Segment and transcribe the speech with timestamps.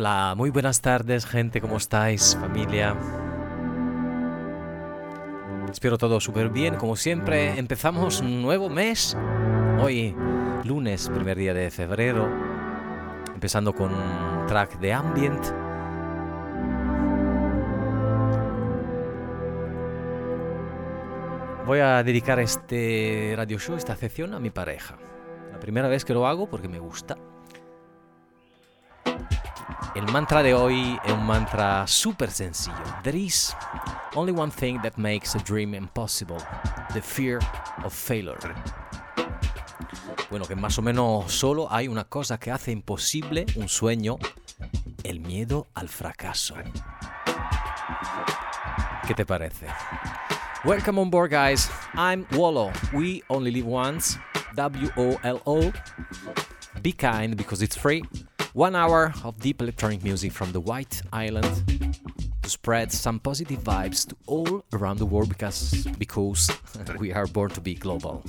[0.00, 2.96] Hola, muy buenas tardes gente, ¿cómo estáis familia?
[5.70, 9.14] Espero todo súper bien, como siempre empezamos un nuevo mes.
[9.78, 10.16] Hoy
[10.64, 12.30] lunes, primer día de febrero,
[13.34, 15.44] empezando con un track de ambient.
[21.66, 24.96] Voy a dedicar este radio show, esta sección a mi pareja.
[25.52, 27.18] La primera vez que lo hago porque me gusta.
[29.96, 32.76] El mantra de hoy es un mantra súper sencillo.
[33.02, 33.56] There is
[34.14, 36.38] only one thing that makes a dream impossible.
[36.94, 37.40] The fear
[37.84, 38.38] of failure.
[40.30, 44.16] Bueno, que más o menos solo hay una cosa que hace imposible un sueño.
[45.02, 46.54] El miedo al fracaso.
[49.08, 49.66] ¿Qué te parece?
[50.64, 51.68] Welcome on board, guys.
[51.94, 52.70] I'm Wolo.
[52.92, 54.20] We only live once.
[54.54, 55.72] W-O-L-O.
[56.80, 58.04] Be kind because it's free.
[58.54, 61.94] One hour of deep electronic music from the White Island
[62.42, 66.50] to spread some positive vibes to all around the world because because
[66.98, 68.24] we are born to be global.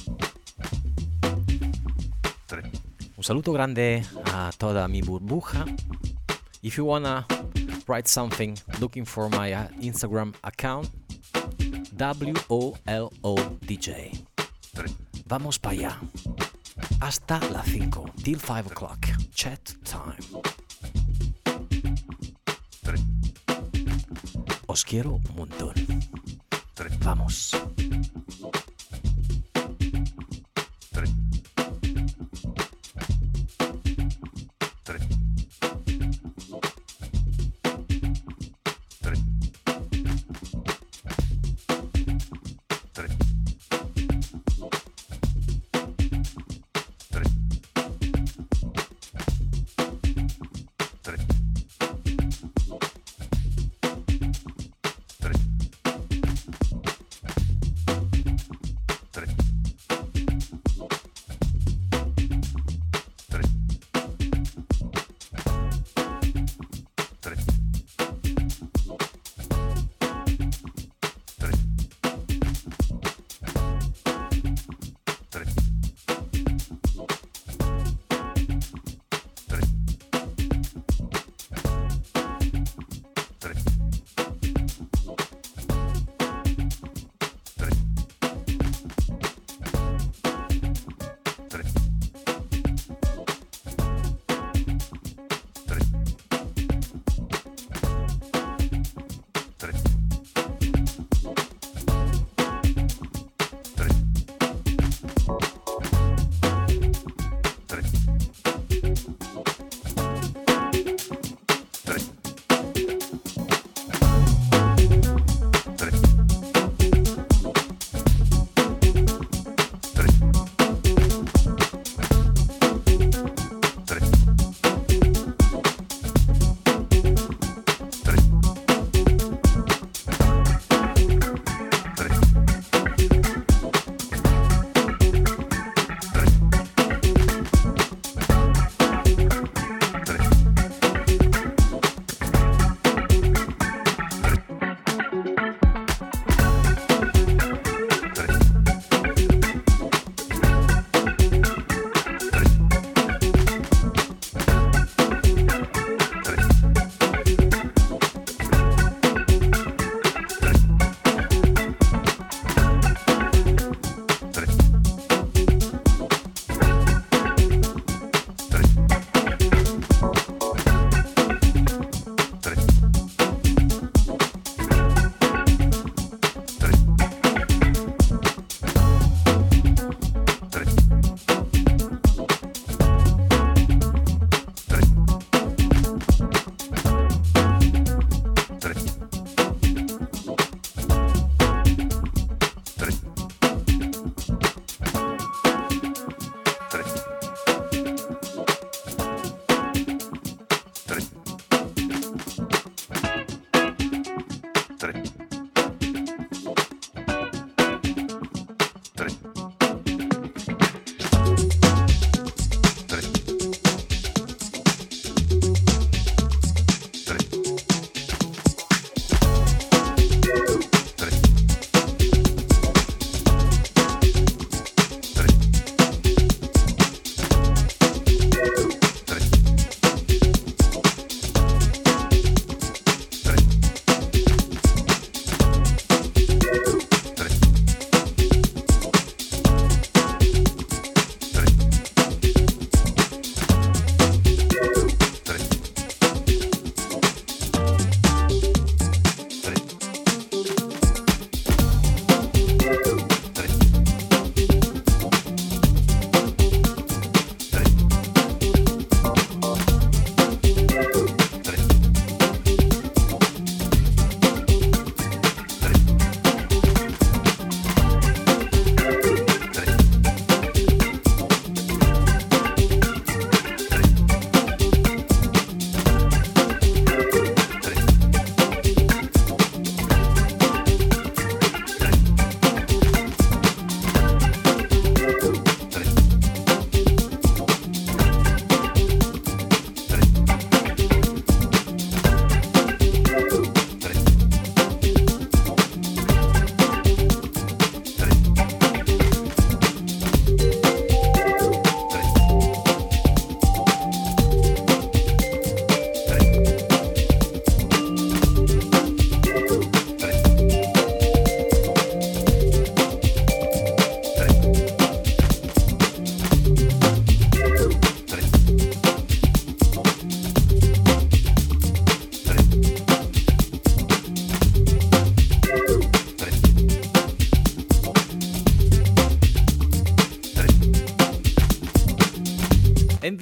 [3.18, 5.66] Un saluto grande a toda mi burbuja.
[6.62, 7.26] If you wanna
[7.88, 10.88] write something, looking for my uh, Instagram account,
[11.98, 13.18] W-O-L-O-DJ.
[15.26, 15.98] Vamos para allá.
[17.01, 19.00] Hasta las 5, till 5 o'clock.
[19.34, 20.16] Chat time.
[24.67, 25.73] Os quiero un montón.
[27.03, 27.51] Vamos.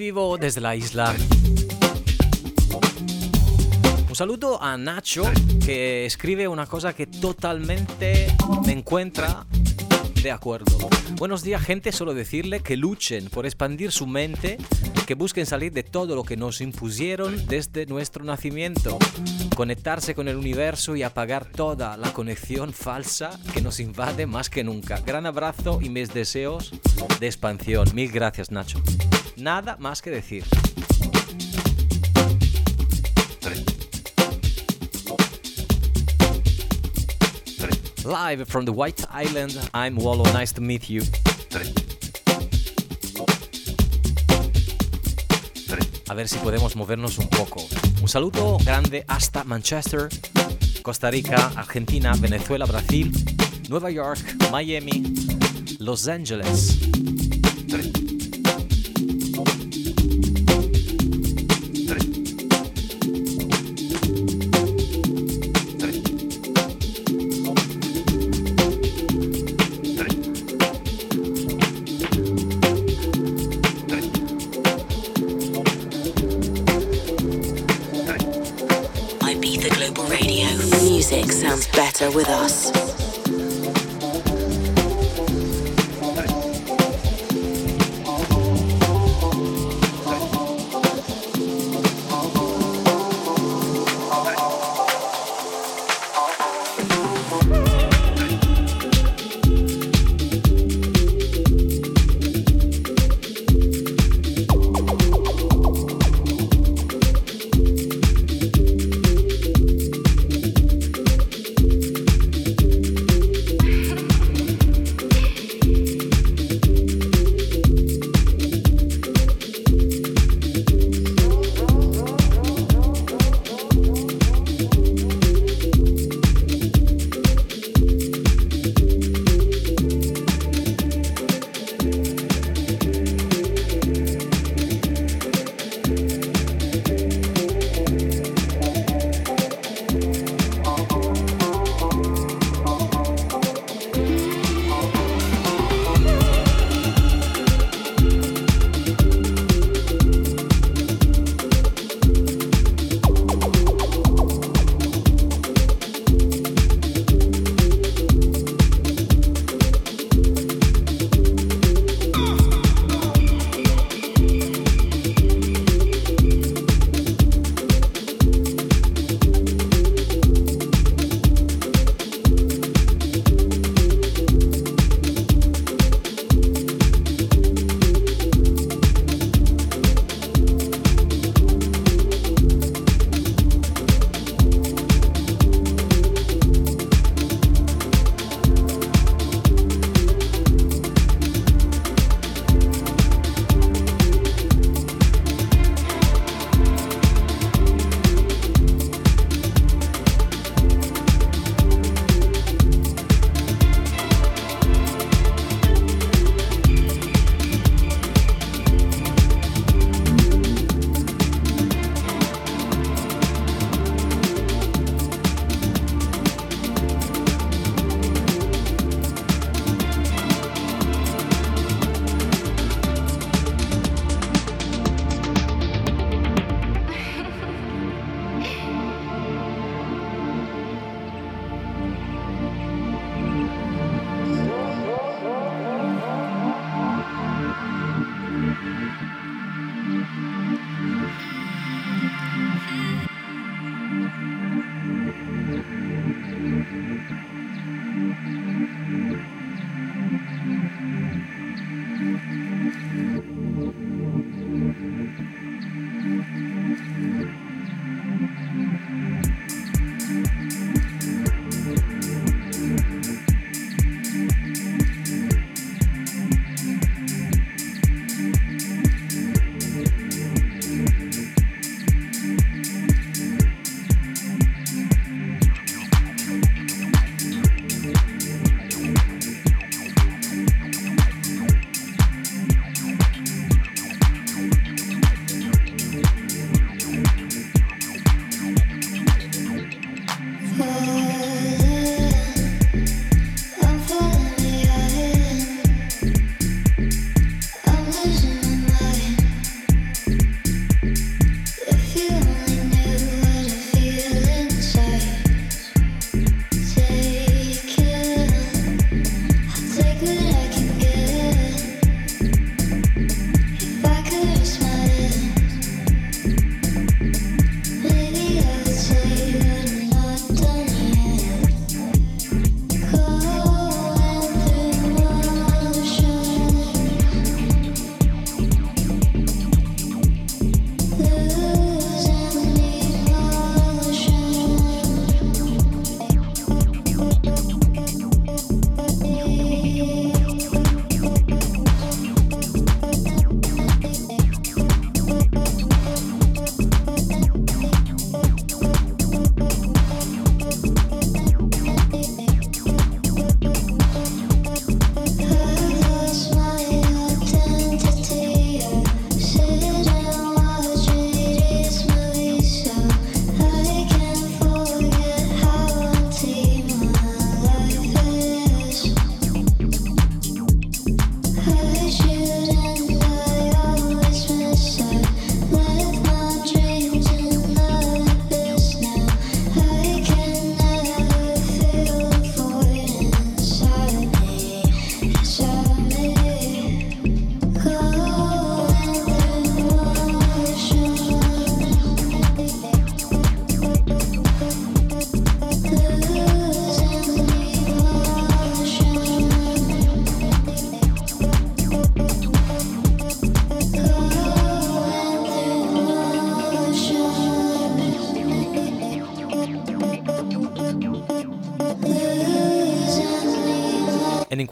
[0.09, 1.15] Vivo desde la isla.
[4.09, 5.21] Un saludo a Nacho
[5.63, 8.35] que escribe una cosa que totalmente
[8.65, 9.45] me encuentra
[10.23, 10.89] de acuerdo.
[11.17, 14.57] Buenos días gente, solo decirle que luchen por expandir su mente,
[15.05, 18.97] que busquen salir de todo lo que nos impusieron desde nuestro nacimiento,
[19.55, 24.63] conectarse con el universo y apagar toda la conexión falsa que nos invade más que
[24.63, 25.01] nunca.
[25.05, 26.71] Gran abrazo y mis deseos
[27.19, 27.87] de expansión.
[27.93, 28.81] Mil gracias Nacho.
[29.39, 30.43] Nada más que decir.
[38.03, 40.23] Live from the White Island, I'm Wallo.
[40.33, 41.03] Nice to meet you.
[46.09, 47.65] A ver si podemos movernos un poco.
[48.01, 50.09] Un saludo grande hasta Manchester,
[50.81, 53.11] Costa Rica, Argentina, Venezuela, Brasil,
[53.69, 54.19] Nueva York,
[54.51, 55.03] Miami,
[55.77, 56.79] Los Angeles.
[82.15, 82.78] With us.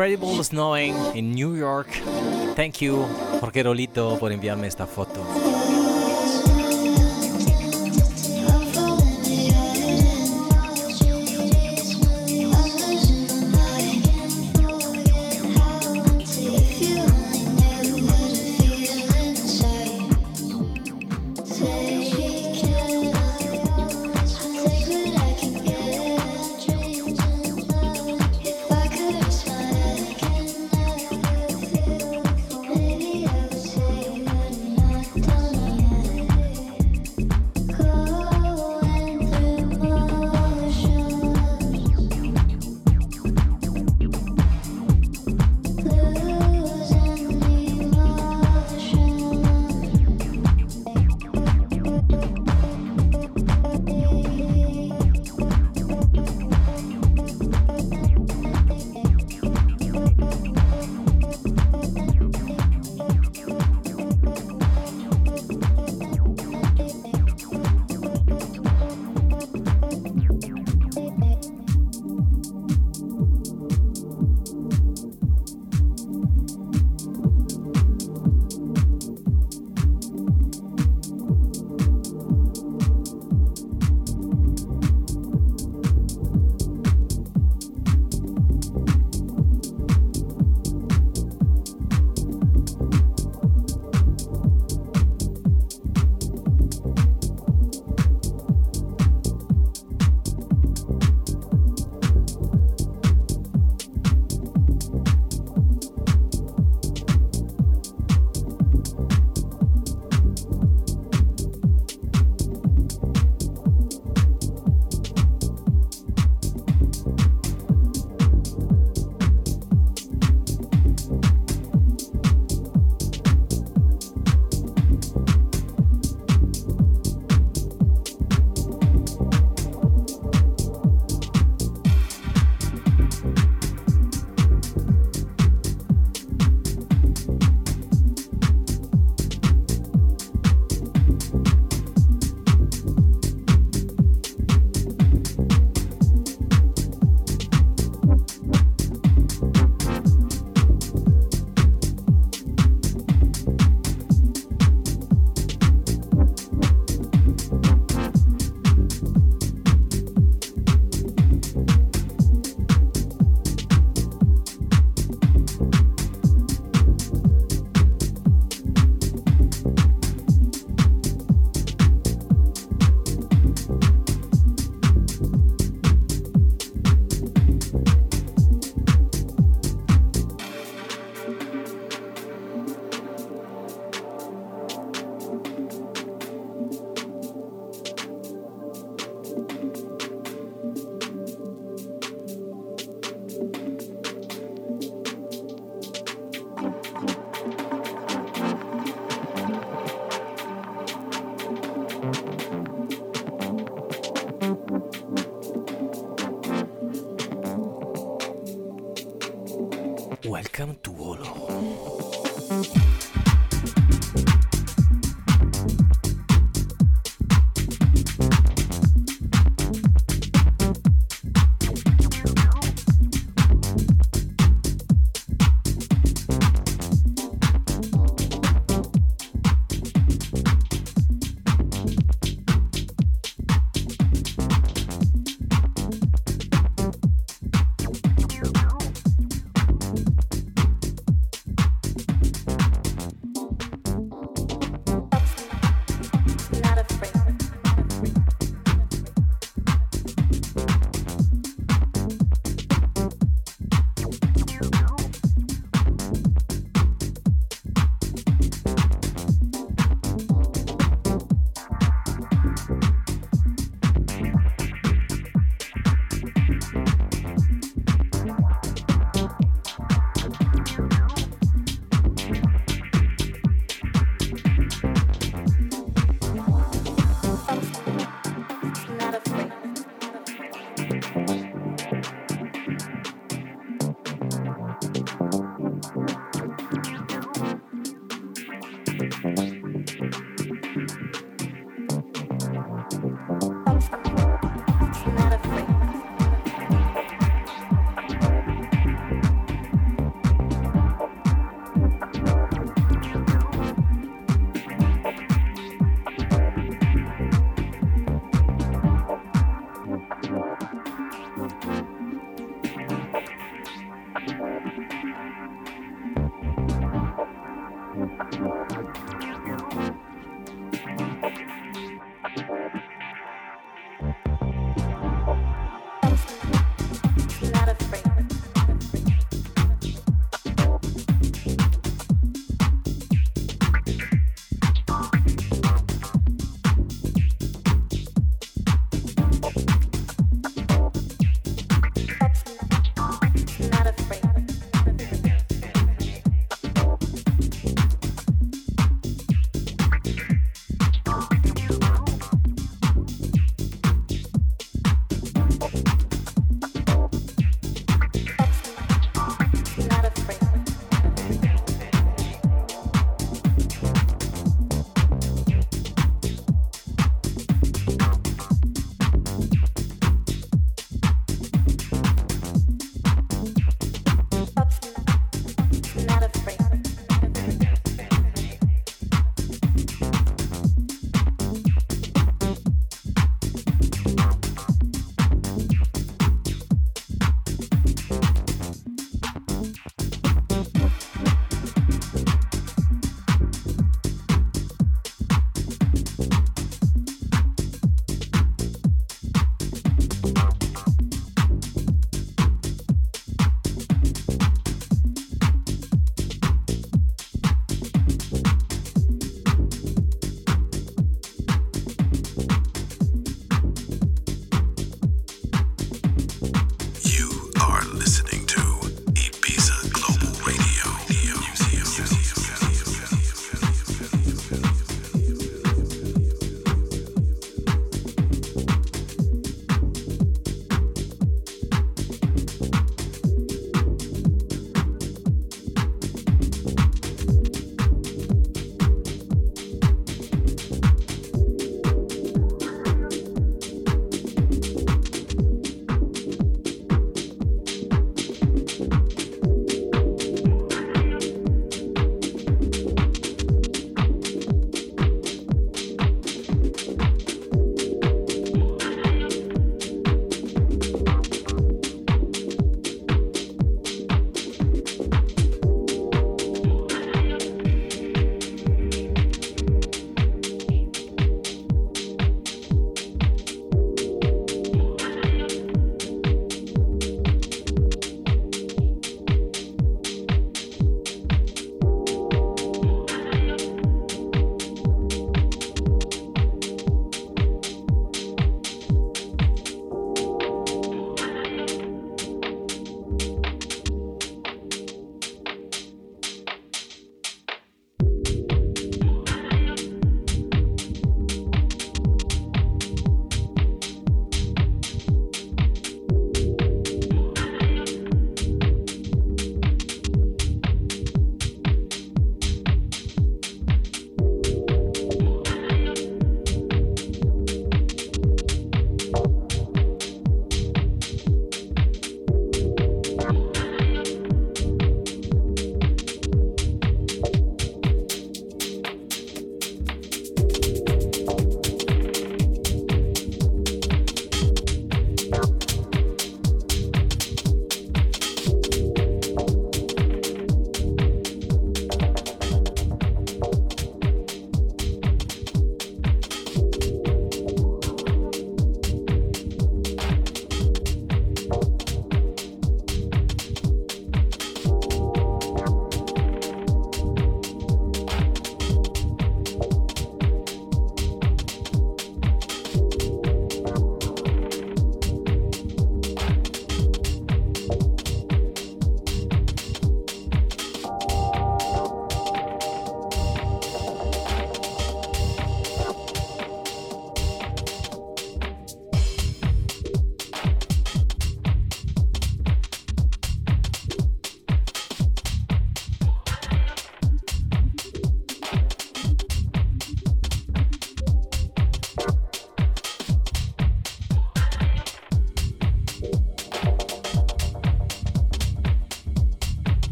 [0.00, 1.88] Incredible snowing in New York.
[2.56, 3.06] Thank you,
[3.38, 5.49] Jorge Rolito, por enviarme esta foto.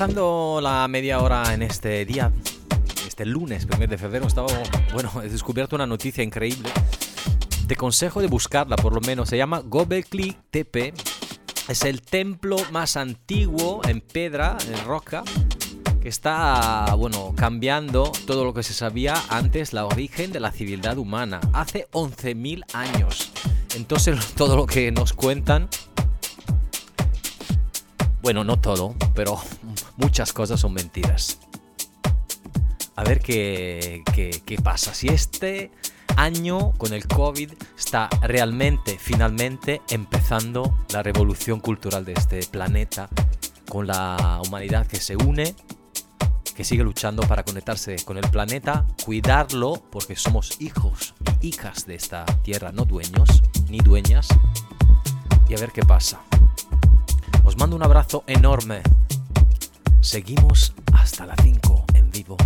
[0.00, 2.30] Alcanzando la media hora en este día,
[3.04, 4.28] este lunes, 1 de febrero,
[5.24, 6.70] he descubierto una noticia increíble.
[7.66, 9.28] Te consejo de buscarla, por lo menos.
[9.28, 10.94] Se llama Gobekli Tepe.
[11.66, 15.24] Es el templo más antiguo en piedra, en roca,
[16.00, 20.96] que está, bueno, cambiando todo lo que se sabía antes, la origen de la civilidad
[20.96, 23.32] humana, hace 11.000 años.
[23.74, 25.68] Entonces, todo lo que nos cuentan
[28.22, 29.40] bueno, no todo, pero
[29.96, 31.38] muchas cosas son mentiras.
[32.96, 34.92] A ver qué, qué, pasa.
[34.92, 35.70] Si este
[36.16, 43.08] año con el COVID está realmente, finalmente, empezando la revolución cultural de este planeta,
[43.68, 45.54] con la humanidad que se une,
[46.56, 51.94] que sigue luchando para conectarse con el planeta, cuidarlo, porque somos hijos y hijas de
[51.94, 54.26] esta tierra, no dueños ni dueñas,
[55.48, 56.20] y a ver qué pasa.
[57.48, 58.82] Os mando un abrazo enorme.
[60.02, 62.36] Seguimos hasta las 5 en vivo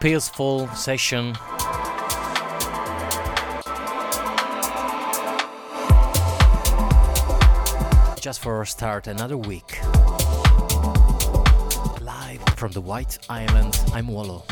[0.00, 1.34] peaceful session.
[8.20, 9.80] Just for a start, another week.
[12.00, 14.44] Live from the White Island, I'm Wallow.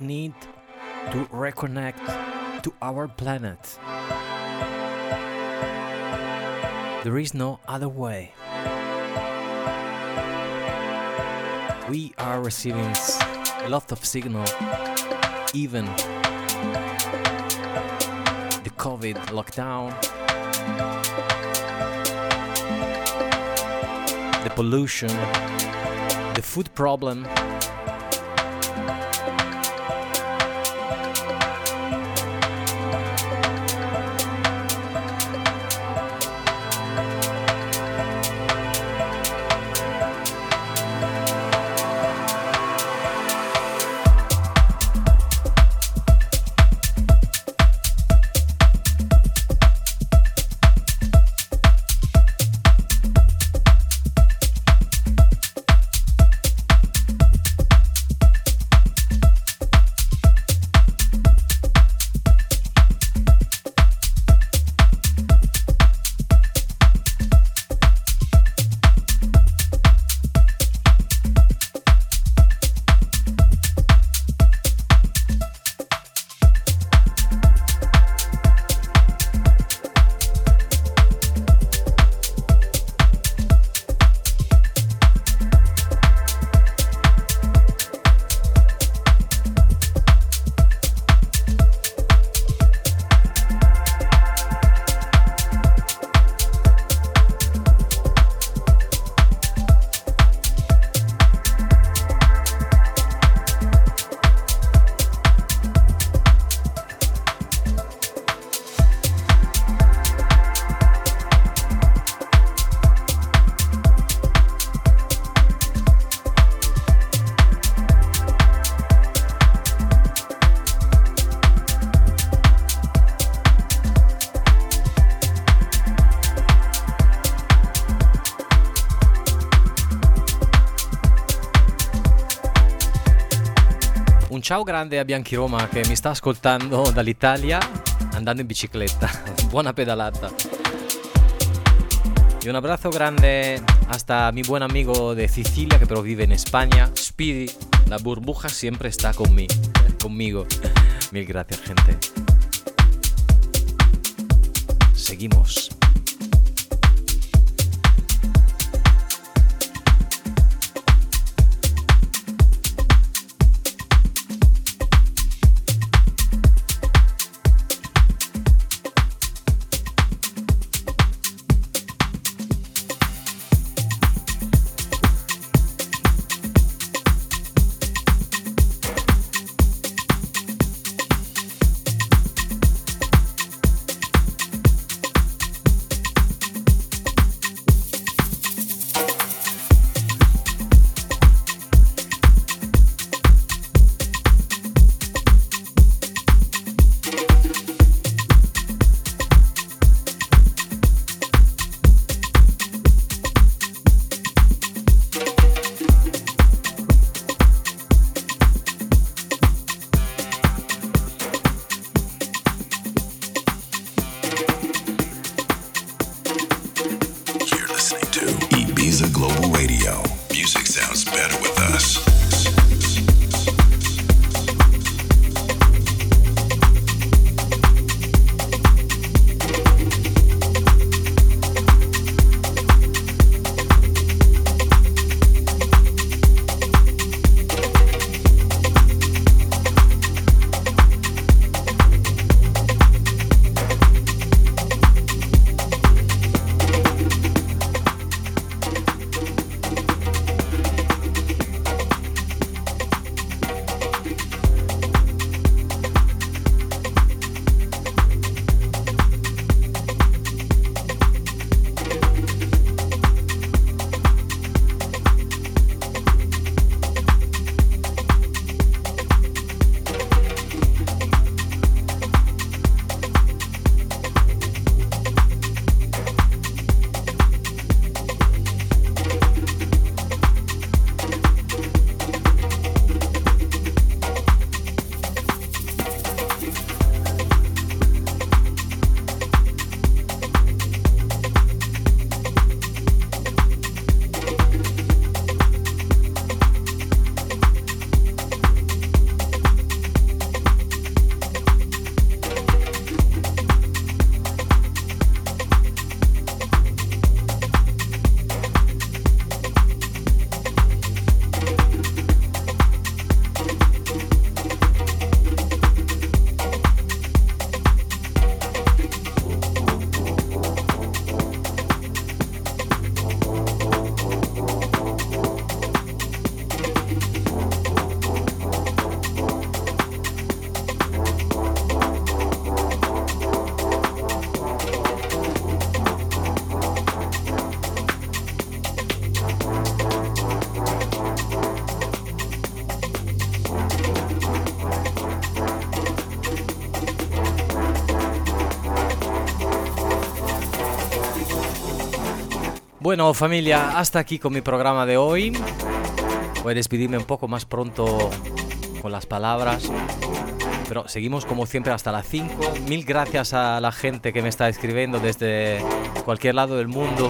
[0.00, 0.34] Need
[1.12, 3.78] to reconnect to our planet.
[7.04, 8.32] There is no other way.
[11.88, 12.94] We are receiving
[13.64, 14.44] a lot of signal,
[15.54, 15.86] even
[18.64, 19.90] the COVID lockdown,
[24.44, 25.08] the pollution,
[26.34, 27.26] the food problem.
[134.50, 137.60] Ciao grande a Bianchi Roma che mi sta ascoltando dall'Italia
[138.14, 139.08] andando in bicicletta.
[139.48, 140.28] Buona pedalata.
[142.42, 146.90] Y un abrazo grande hasta mi buen amigo de Sicilia que pero vive en España,
[146.96, 147.48] Speedy.
[147.86, 149.54] La burbuja siempre está conmigo.
[150.02, 150.44] conmigo.
[151.12, 151.96] Mil gracias, gente.
[154.94, 155.79] Seguimos.
[352.90, 355.30] Bueno, familia, hasta aquí con mi programa de hoy.
[356.42, 358.10] Voy a despedirme un poco más pronto
[358.82, 359.70] con las palabras.
[360.66, 362.54] Pero seguimos como siempre hasta las 5.
[362.66, 365.64] Mil gracias a la gente que me está escribiendo desde
[366.04, 367.08] cualquier lado del mundo.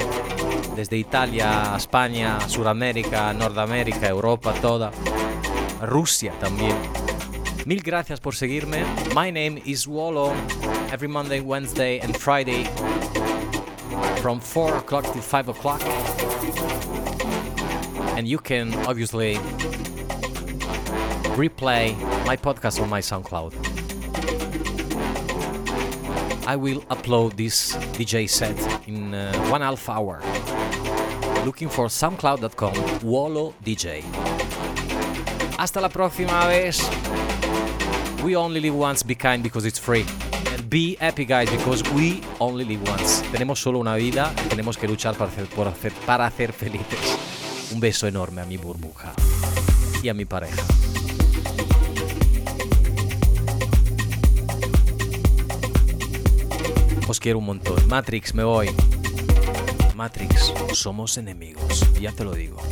[0.77, 4.91] Desde Italia, España, Sudamérica, Norteamérica, Europa, toda.
[5.81, 6.77] Rusia también.
[7.65, 8.85] Mil gracias por seguirme.
[9.15, 10.35] My name is Wallo.
[10.93, 12.69] Every Monday, Wednesday and Friday
[14.21, 15.83] from 4 o'clock to 5 o'clock.
[18.17, 19.35] And you can obviously
[21.37, 21.97] replay
[22.27, 23.55] my podcast on my SoundCloud.
[26.47, 28.57] I will upload this DJ set
[28.87, 30.21] in uh, one half hour.
[31.47, 34.03] Looking for soundcloud.com Wallo DJ.
[35.59, 36.81] Hasta la próxima vez.
[38.23, 40.05] We only live once, be kind because it's free.
[40.71, 43.25] Be happy, guys, because we only live once.
[43.33, 47.19] Tenemos solo una vida, tenemos que luchar para hacer, por hacer, para hacer felices.
[47.73, 49.13] Un beso enorme a mi burbuja
[50.01, 50.63] y a mi pareja.
[57.09, 57.89] Os quiero un montón.
[57.89, 58.71] Matrix, me voy.
[59.97, 62.63] Matrix, somos enemigos, ya te lo digo.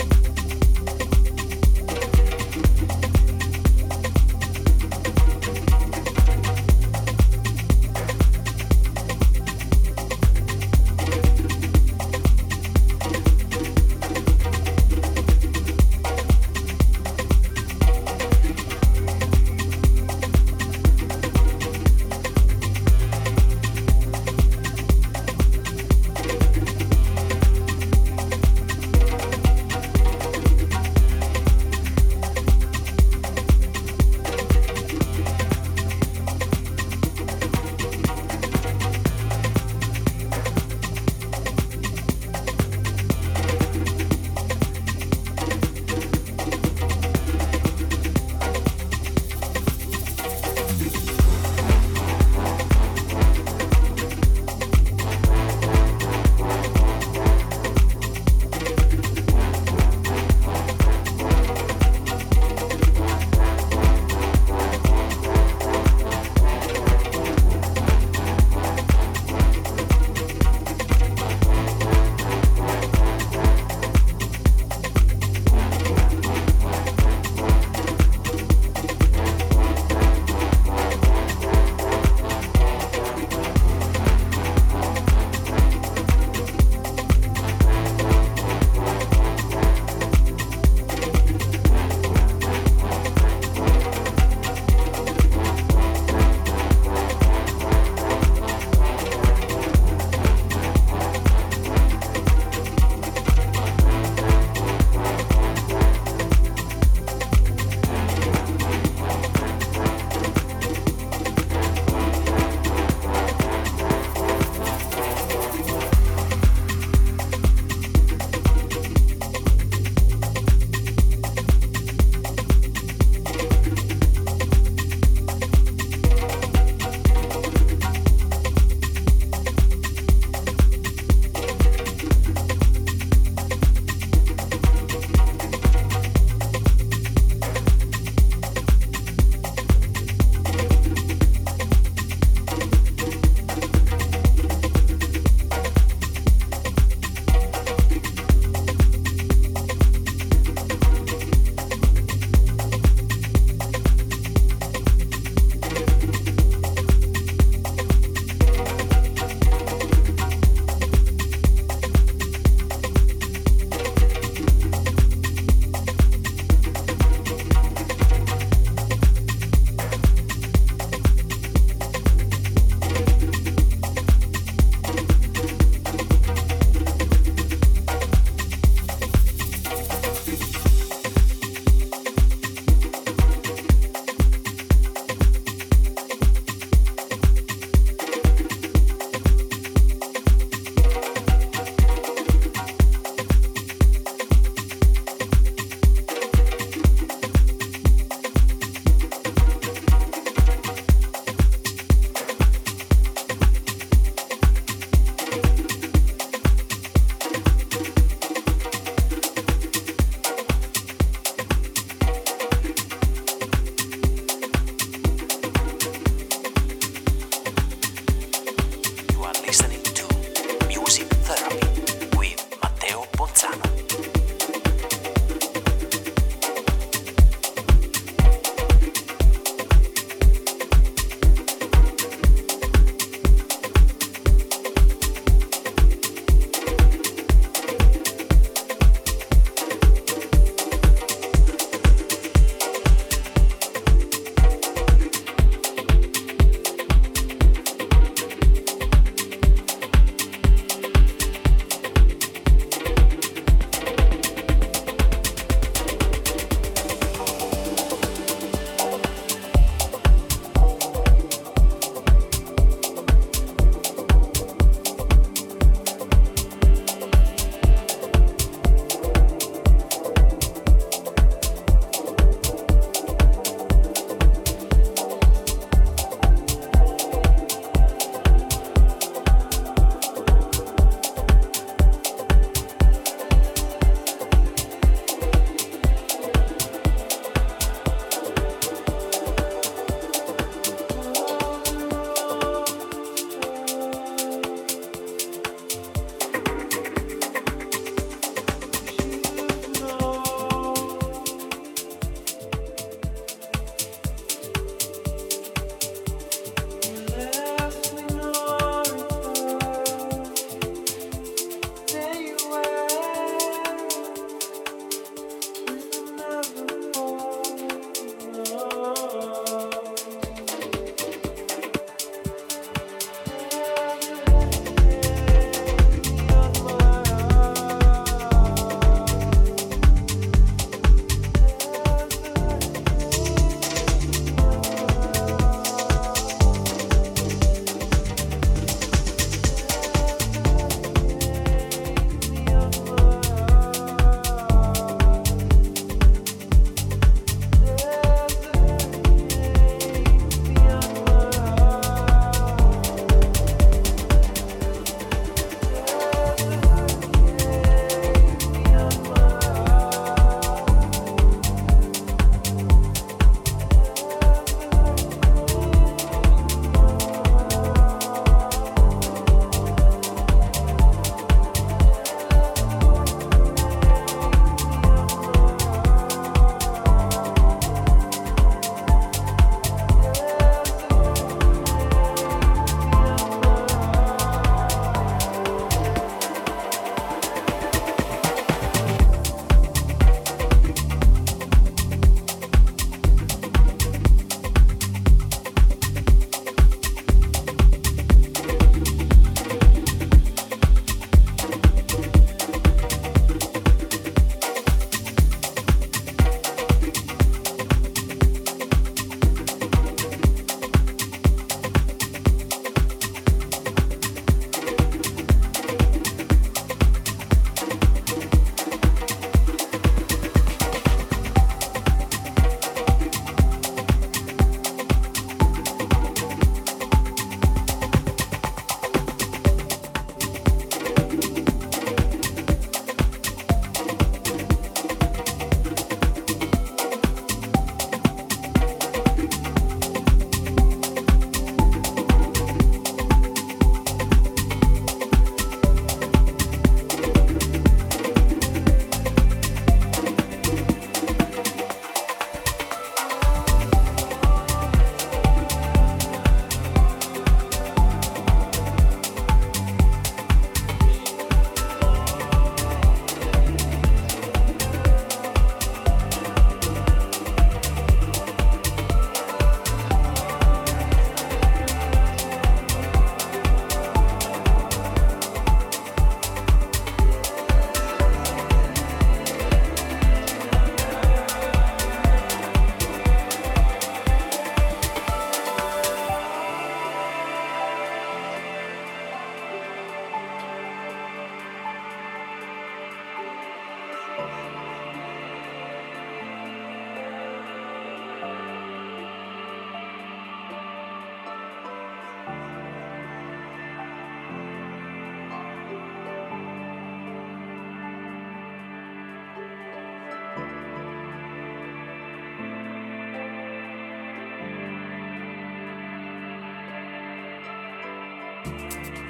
[518.45, 519.07] Música